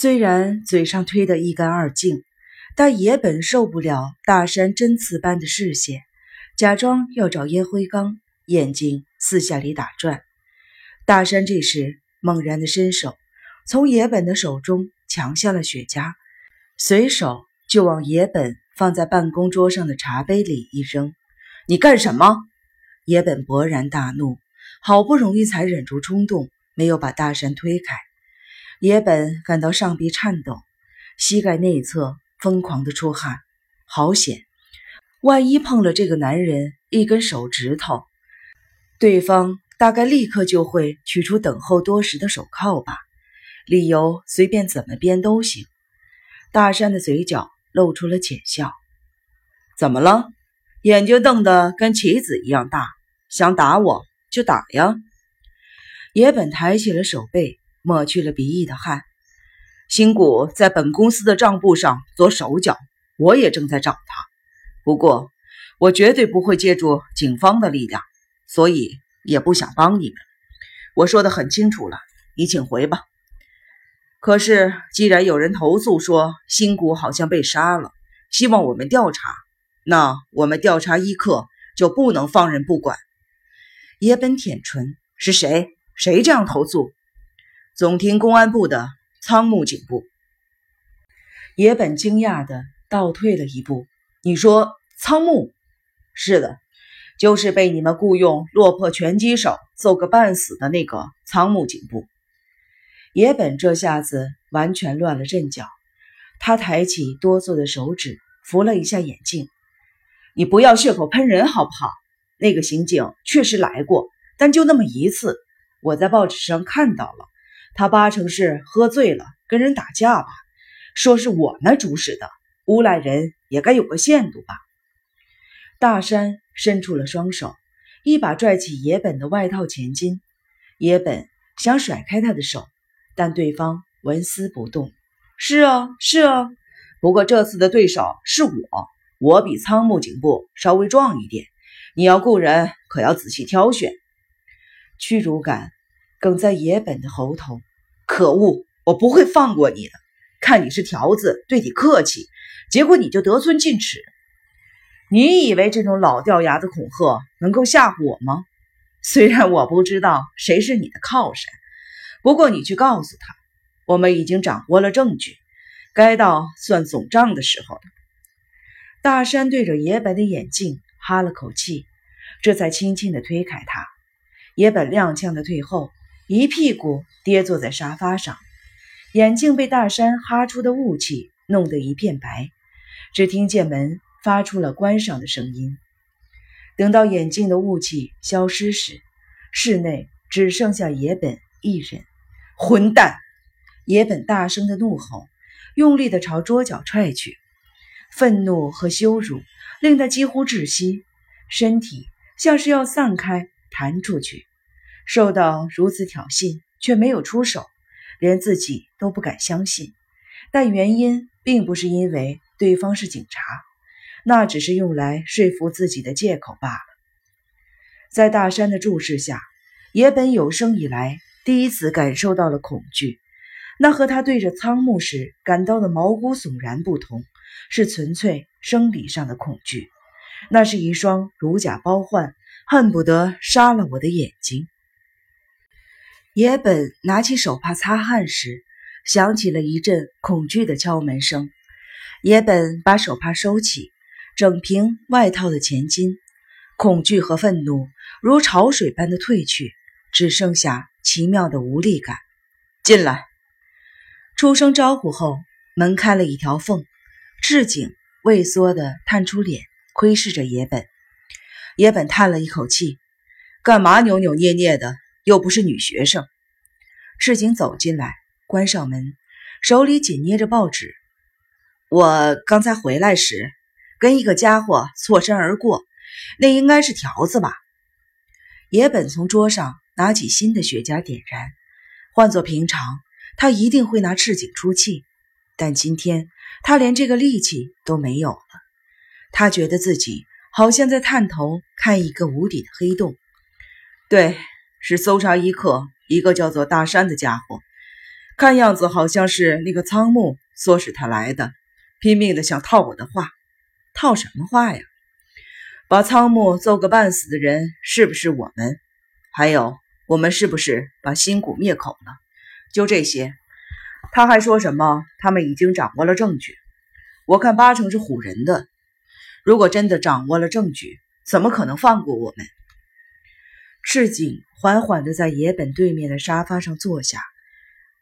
[0.00, 2.24] 虽然嘴上推得一干二净，
[2.74, 6.00] 但野本受不了大山针刺般的视线，
[6.56, 8.16] 假装要找烟灰缸，
[8.46, 10.22] 眼睛四下里打转。
[11.04, 13.14] 大山这时猛然的伸手，
[13.66, 16.14] 从野本的手中抢下了雪茄，
[16.78, 21.12] 随手就往野本放在办公桌上的茶杯里一扔。
[21.68, 22.38] 你干什么？
[23.04, 24.38] 野本勃然大怒，
[24.80, 27.96] 好不容易才忍住冲动，没有把大山推开。
[28.80, 30.56] 野本感到上臂颤抖，
[31.18, 33.36] 膝盖内侧疯狂的出汗，
[33.84, 34.40] 好险！
[35.20, 38.02] 万一碰了这个男人一根手指头，
[38.98, 42.96] 对方大概立刻就会取出等候多时的手铐吧。
[43.66, 45.66] 理由随便怎么编都行。
[46.50, 48.72] 大山的嘴角露出了浅笑
[49.76, 50.26] ：“怎么了？
[50.80, 52.88] 眼睛瞪得跟棋子一样大，
[53.28, 54.96] 想打我就打呀！”
[56.14, 59.02] 野本抬起了手背，抹去了鼻翼的汗。
[59.88, 62.76] 新谷在本公司的账簿上做手脚，
[63.18, 63.98] 我也正在找他。
[64.84, 65.30] 不过，
[65.78, 68.00] 我绝对不会借助警方的力量，
[68.46, 68.90] 所以
[69.24, 70.14] 也不想帮你们。
[70.94, 71.98] 我说的很清楚了，
[72.36, 73.02] 你请回吧。
[74.20, 77.90] 可是，既然有人投诉说新谷好像被杀了，
[78.30, 79.20] 希望我们调查，
[79.84, 82.96] 那我们调查一刻就不能放任不管。
[83.98, 85.68] 野本舔唇：“是谁？
[85.96, 86.92] 谁这样投诉？”
[87.80, 88.90] 总厅公安部的
[89.22, 90.04] 仓木警部。
[91.56, 93.86] 野本惊讶的倒退了一步
[94.22, 95.50] ：“你说仓木？
[96.12, 96.58] 是的，
[97.18, 102.04] 就是被你们雇佣落魄拳击手揍个半死的那个仓木警部。”
[103.16, 105.64] 野本这下子完全乱了阵脚，
[106.38, 109.48] 他抬起哆嗦的手指，扶了一下眼镜
[110.36, 111.90] ：“你不要血口喷人好不好？
[112.36, 115.38] 那个刑警确实来过，但就那么一次。
[115.80, 117.24] 我在报纸上看到了，
[117.74, 120.28] 他八成是喝醉了跟人打架吧？
[120.94, 122.28] 说是我们主使的，
[122.66, 124.54] 诬赖人也该有个限度吧？”
[125.78, 127.54] 大山伸出了双手，
[128.04, 130.20] 一把拽起野本的外套前襟，
[130.78, 132.66] 野本想甩开他的手。
[133.16, 134.92] 但对方纹丝不动。
[135.36, 136.48] 是啊，是啊，
[137.00, 138.52] 不过这次的对手是我，
[139.18, 141.44] 我比仓木警部稍微壮一点。
[141.94, 143.92] 你要雇人，可要仔细挑选。
[144.98, 145.70] 屈辱感
[146.20, 147.60] 哽在野本的喉头。
[148.10, 149.92] 可恶，我不会放过你的！
[150.40, 152.26] 看你是条子，对你客气，
[152.68, 154.00] 结果你就得寸进尺。
[155.12, 158.42] 你以为这种老掉牙的恐吓能够吓唬我吗？
[159.00, 161.44] 虽然我不知道谁是你的靠山。
[162.20, 163.32] 不过你去告诉他，
[163.86, 165.36] 我们已经掌握了证据，
[165.94, 167.82] 该到算总账的时候了。
[169.02, 171.86] 大山对着野本的眼镜哈了口气，
[172.42, 173.86] 这才轻轻地推开他。
[174.56, 175.92] 野本踉跄的退后，
[176.32, 178.36] 一屁股跌坐在沙发上，
[179.12, 182.50] 眼镜被大山哈出的雾气弄得一片白。
[183.12, 185.76] 只听见门发出了关上的声音。
[186.76, 189.00] 等到眼镜的雾气消失时，
[189.50, 192.04] 室内只剩下野本一人。
[192.56, 193.16] 混蛋！
[193.84, 195.26] 野本大声的怒吼，
[195.74, 197.38] 用力的朝桌角踹去。
[198.12, 199.42] 愤怒和羞辱
[199.80, 201.04] 令他几乎窒息，
[201.48, 202.06] 身体
[202.38, 204.46] 像是要散开弹出去。
[205.12, 207.66] 受到如此挑衅，却没有出手，
[208.20, 209.92] 连自己都不敢相信。
[210.52, 213.42] 但原因并不是因为对方是警察，
[214.24, 216.78] 那只是用来说服自己的借口罢了。
[218.12, 219.42] 在大山的注视下，
[219.92, 221.18] 野本有生以来。
[221.44, 223.18] 第一次感受到了恐惧，
[223.80, 227.24] 那和他对着仓木时感到的毛骨悚然不同，
[227.68, 229.88] 是纯粹生理上的恐惧。
[230.50, 232.36] 那是一双如假包换、
[232.68, 234.68] 恨不得杀了我的眼睛。
[236.34, 238.62] 野本拿起手帕擦汗时，
[239.04, 241.50] 响起了一阵恐惧的敲门声。
[242.22, 243.90] 野本把手帕收起，
[244.36, 246.18] 整平外套的前襟，
[246.76, 247.88] 恐惧和愤怒
[248.22, 249.72] 如潮水般的退去，
[250.12, 250.86] 只剩下。
[251.02, 252.18] 奇妙的无力感。
[252.84, 253.24] 进来，
[254.36, 255.38] 出声招呼后，
[255.74, 256.84] 门开了一条缝。
[257.42, 257.90] 赤井
[258.22, 259.62] 畏缩的探出脸，
[259.94, 260.84] 窥视着野本。
[261.76, 262.98] 野本叹了一口气
[263.64, 264.94] ：“干嘛扭扭捏捏的？
[265.30, 266.26] 又不是女学生。”
[267.20, 268.14] 赤井走进来，
[268.46, 269.14] 关上门，
[269.62, 270.94] 手里紧捏着报纸。
[271.88, 273.52] 我刚才回来时，
[273.98, 275.84] 跟一个家伙错身而过，
[276.38, 277.54] 那应该是条子吧？
[278.70, 279.76] 野本从桌上。
[279.96, 281.50] 拿起新的雪茄点燃，
[282.14, 282.80] 换做平常，
[283.36, 285.04] 他一定会拿赤井出气，
[285.58, 286.30] 但今天
[286.62, 288.38] 他连这个力气都没有了。
[289.30, 293.14] 他觉得自己好像在探头看一个无底的黑洞。
[294.08, 294.38] 对，
[294.82, 297.60] 是搜查一课，一个叫做大山的家伙，
[298.38, 301.52] 看样子好像是那个仓木唆使他来的，
[302.00, 303.30] 拼命的想套我的话。
[303.92, 304.80] 套什么话呀？
[305.86, 308.80] 把仓木揍个半死的人是不是我们？
[309.32, 312.12] 还有，我们是不是把新谷灭口了？
[312.72, 313.34] 就这些。
[314.12, 315.04] 他还说什么？
[315.18, 316.54] 他们已经掌握了证据。
[317.26, 318.66] 我看八成是唬人的。
[319.44, 322.46] 如果真的掌握了证据，怎么可能放过我们？
[323.82, 327.20] 赤井缓缓地在野本对面的沙发上坐下。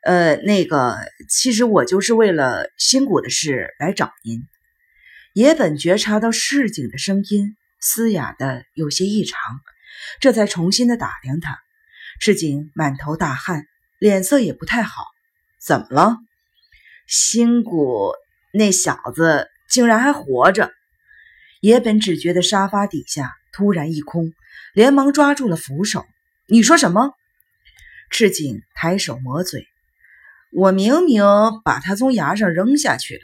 [0.03, 0.97] 呃，那个，
[1.29, 4.43] 其实我就是为了新谷的事来找您。
[5.35, 9.39] 野本觉察到赤井的声音嘶哑的有些异常，
[10.21, 11.59] 这才重新的打量他。
[12.21, 13.67] 赤井满头大汗，
[13.99, 15.05] 脸色也不太好。
[15.61, 16.17] 怎么了？
[17.07, 18.13] 新谷
[18.53, 20.73] 那小子竟然还活着！
[21.61, 24.33] 野本只觉得沙发底下突然一空，
[24.75, 26.05] 连忙抓住了扶手。
[26.47, 27.13] 你说什么？
[28.11, 29.67] 赤井抬手抹嘴。
[30.51, 31.23] 我明明
[31.65, 33.21] 把他从崖上扔下去了，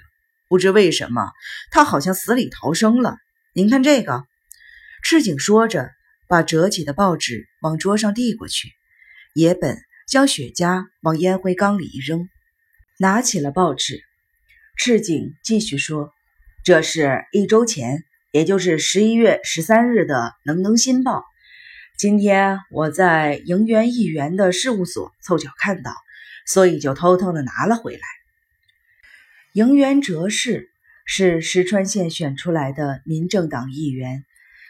[0.48, 1.32] 不知为什么
[1.70, 3.16] 他好像死里逃生了。
[3.54, 4.24] 您看这个。
[5.02, 5.90] 赤井说着，
[6.28, 8.68] 把折起的报纸往桌上递过去。
[9.34, 12.28] 野本将雪茄往烟灰缸里一扔，
[12.98, 14.02] 拿起了报纸。
[14.76, 16.12] 赤井继续说
[16.64, 18.04] ：“这是一周前。”
[18.34, 21.18] 也就是十一月十三日的《能能新报》，
[21.96, 25.92] 今天我在营园议员的事务所凑巧看到，
[26.44, 28.00] 所以就偷偷的拿了回来。
[29.52, 30.70] 营园哲士
[31.06, 34.24] 是石川县选出来的民政党议员，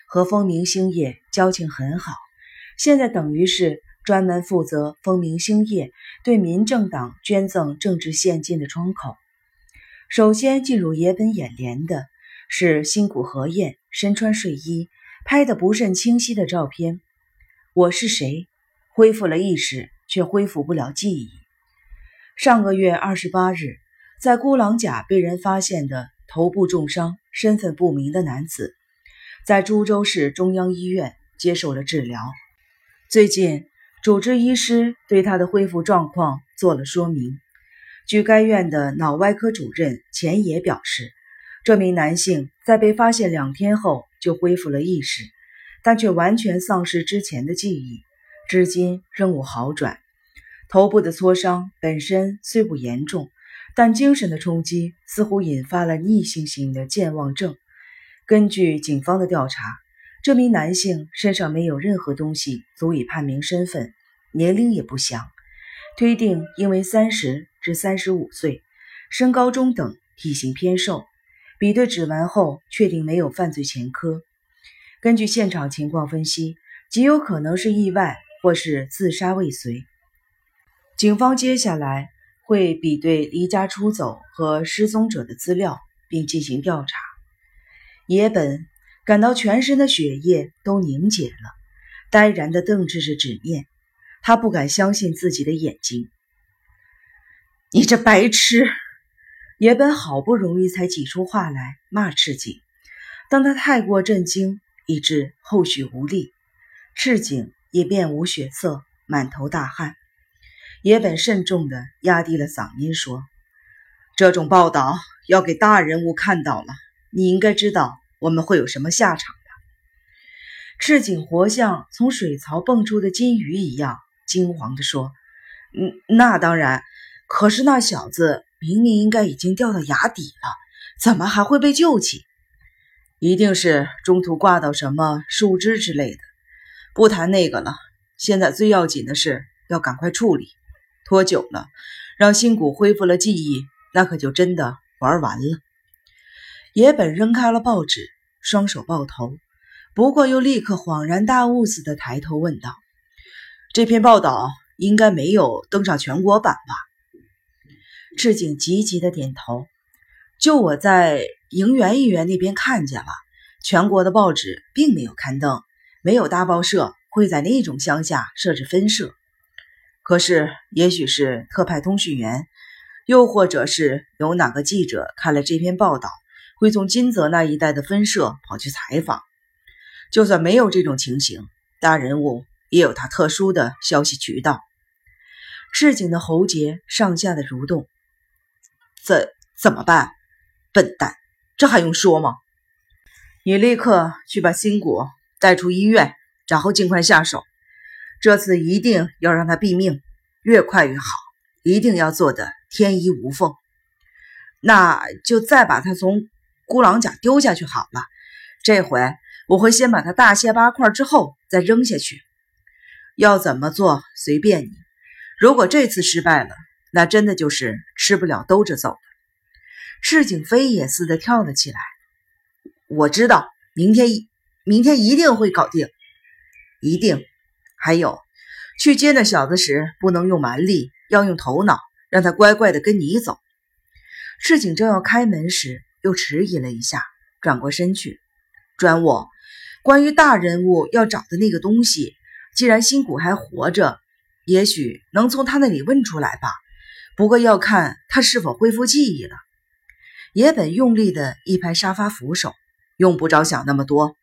[0.07, 2.13] 和风明星业交情很好，
[2.77, 5.93] 现在等于是专门负责风明星业
[6.25, 9.17] 对民政党捐赠政治现金的窗口。
[10.11, 12.07] 首先进入野本眼帘的。
[12.47, 14.91] 是新谷和彦身穿睡衣
[15.25, 17.01] 拍的不甚清晰的照片。
[17.75, 18.47] 我是谁？
[18.95, 21.29] 恢复了意识，却恢复不了记忆。
[22.37, 23.79] 上个月二十八日，
[24.21, 28.77] 在孤狼甲被人发现的头部重伤、身份不明的男子，
[29.45, 32.21] 在株洲市中央医院接受了治疗。
[33.11, 33.65] 最近，
[34.05, 37.41] 主治医师对他的恢复状况做了说明。
[38.07, 41.11] 据该院的脑外科主任钱野表示。
[41.65, 45.25] 这名男性在被发现两天后就恢复了意识，
[45.85, 48.01] 但却完全丧失之前的记忆，
[48.49, 49.99] 至今仍无好转。
[50.71, 53.29] 头部的挫伤本身虽不严重，
[53.77, 57.55] 但精神的冲击似乎引发了逆行性的健忘症。
[58.27, 59.63] 根据警方的调查，
[60.23, 63.93] 这名男性身上没有任何东西足以判明身份，
[64.33, 65.21] 年龄也不详，
[65.99, 68.63] 推定应为三十至三十五岁，
[69.11, 71.05] 身高中等，体型偏瘦。
[71.59, 74.23] 比对指纹后，确定没有犯罪前科。
[75.05, 76.57] 根据现场情况分析，
[76.89, 79.85] 极有可能是意外或是自杀未遂。
[80.97, 82.09] 警方接下来
[82.47, 85.79] 会比对离家出走和失踪者的资料，
[86.09, 86.97] 并进行调查。
[88.07, 88.65] 野本
[89.05, 91.53] 感到全身的血液都凝结了，
[92.11, 93.67] 呆然地瞪着着纸面，
[94.23, 96.09] 他不敢相信自己的眼睛。
[97.73, 98.67] 你这白痴！
[99.59, 102.59] 野本好不容易才挤出话来骂赤井，
[103.29, 106.33] 但他太过震惊，以致后续无力。
[106.95, 109.97] 赤井也面无血色，满头大汗。
[110.83, 113.23] 野本慎重地压低了嗓音说
[114.17, 114.95] ：“这种报道
[115.29, 116.75] 要给大人物看到了，
[117.11, 119.51] 你应该知道我们会有什么下场的。”
[120.79, 125.13] 赤井活像从水槽蹦出的金鱼一样惊慌地说
[125.79, 126.83] ：“嗯，那当然。
[127.27, 130.49] 可是那小子……”明明应该已经掉到崖底了，
[130.99, 132.25] 怎么还会被救起？
[133.25, 136.19] 一定是中途挂到什么树枝之类的。
[136.95, 137.75] 不谈那个了，
[138.19, 140.49] 现在最要紧的是要赶快处理。
[141.07, 141.69] 拖久了，
[142.19, 143.65] 让新谷恢复了记忆，
[143.95, 145.59] 那可就真的玩完了。
[146.75, 148.11] 野本扔开了报纸，
[148.43, 149.39] 双手抱头，
[149.95, 152.77] 不过又立刻恍然大悟似的抬头问道
[153.73, 156.75] ：“这篇报道应该没有登上全国版吧？”
[158.21, 159.67] 赤井急急的点头，
[160.39, 163.07] 就我在营园议员那边看见了，
[163.63, 165.63] 全国的报纸并没有刊登，
[166.03, 169.15] 没有大报社会在那种乡下设置分社。
[170.03, 172.49] 可是，也许是特派通讯员，
[173.07, 176.11] 又或者是有哪个记者看了这篇报道，
[176.59, 179.23] 会从金泽那一带的分社跑去采访。
[180.11, 181.47] 就算没有这种情形，
[181.81, 184.61] 大人物也有他特殊的消息渠道。
[185.73, 187.87] 赤井的喉结上下的蠕动。
[189.05, 190.11] 怎怎么办？
[190.73, 191.15] 笨蛋，
[191.57, 192.35] 这还用说吗？
[193.45, 195.07] 你立刻去把新谷
[195.39, 196.15] 带出医院，
[196.49, 197.45] 然后尽快下手。
[198.21, 200.01] 这次一定要让他毙命，
[200.43, 201.05] 越快越好。
[201.63, 203.55] 一定要做的天衣无缝。
[204.61, 206.29] 那就再把他从
[206.67, 208.03] 孤狼甲丢下去好了。
[208.63, 209.15] 这回
[209.47, 212.23] 我会先把他大卸八块，之后再扔下去。
[213.17, 214.71] 要怎么做随便你。
[215.39, 216.55] 如果这次失败了，
[216.91, 218.99] 那真的就是吃不了兜着走。
[220.07, 221.79] 赤井飞也似的跳了起来。
[222.89, 224.07] 我知道，明天
[224.63, 225.89] 明天一定会搞定，
[226.83, 227.25] 一定。
[227.75, 228.19] 还有，
[228.79, 231.79] 去接那小子时不能用蛮力，要用头脑，
[232.11, 233.39] 让他乖乖的跟你走。
[234.43, 237.03] 赤井正要开门时，又迟疑了一下，
[237.41, 238.21] 转过身去。
[238.77, 239.31] 转我，
[239.83, 242.13] 关于大人物要找的那个东西，
[242.55, 243.99] 既然新谷还活着，
[244.45, 246.51] 也许能从他那里问出来吧。
[247.17, 249.35] 不过要看他是否恢复记忆了。
[250.35, 252.53] 野本用力的一拍沙发扶手，
[252.97, 254.17] 用不着想那么多。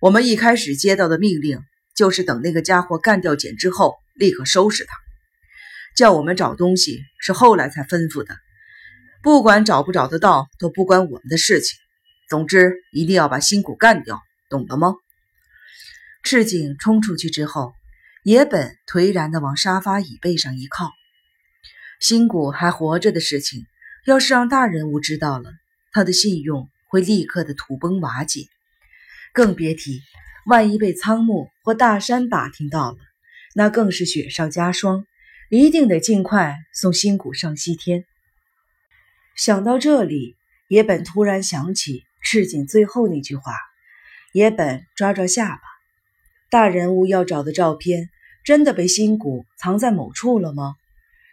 [0.00, 1.60] 我们一开始接到的命令
[1.94, 4.92] 就是等那个家伙干掉简之后，立刻收拾他。
[5.94, 8.38] 叫我们找东西是后来才吩咐的。
[9.22, 11.78] 不管找不找得到，都不关我们的事情。
[12.30, 14.94] 总之，一定要把新谷干掉，懂了吗？
[16.22, 17.74] 赤井冲出去之后，
[18.24, 20.90] 野本颓然地往沙发椅背上一靠。
[22.00, 23.66] 新谷还活着的事情，
[24.06, 25.52] 要是让大人物知道了，
[25.92, 28.46] 他的信用会立刻的土崩瓦解。
[29.32, 30.00] 更别提，
[30.46, 32.98] 万一被仓木或大山打听到了，
[33.54, 35.06] 那更是雪上加霜。
[35.50, 38.04] 一定得尽快送新谷上西天。
[39.34, 40.36] 想到这里，
[40.68, 43.54] 野本突然想起赤井最后那句话。
[44.32, 45.60] 野本抓抓下巴：
[46.50, 48.10] 大人物要找的照片，
[48.44, 50.76] 真的被新谷藏在某处了吗？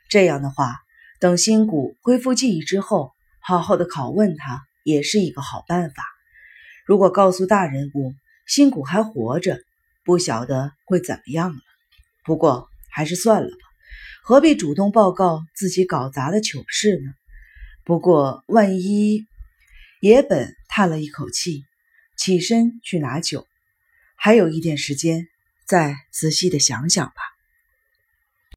[0.10, 0.78] 这样的话，
[1.20, 6.04] 等新谷恢复记忆之后，好好的拷问他，也是一个好办法。
[6.86, 8.14] 如果告诉大人物
[8.46, 9.60] 新谷还活着，
[10.04, 11.58] 不晓得会怎么样了。
[12.24, 13.58] 不过还是算了吧，
[14.24, 17.12] 何必主动报告自己搞砸的糗事呢？
[17.84, 19.26] 不过，万一……
[20.02, 21.64] 野本叹了一口气，
[22.16, 23.48] 起身去拿酒。
[24.16, 25.28] 还有一点时间，
[25.66, 27.37] 再仔细的想想吧。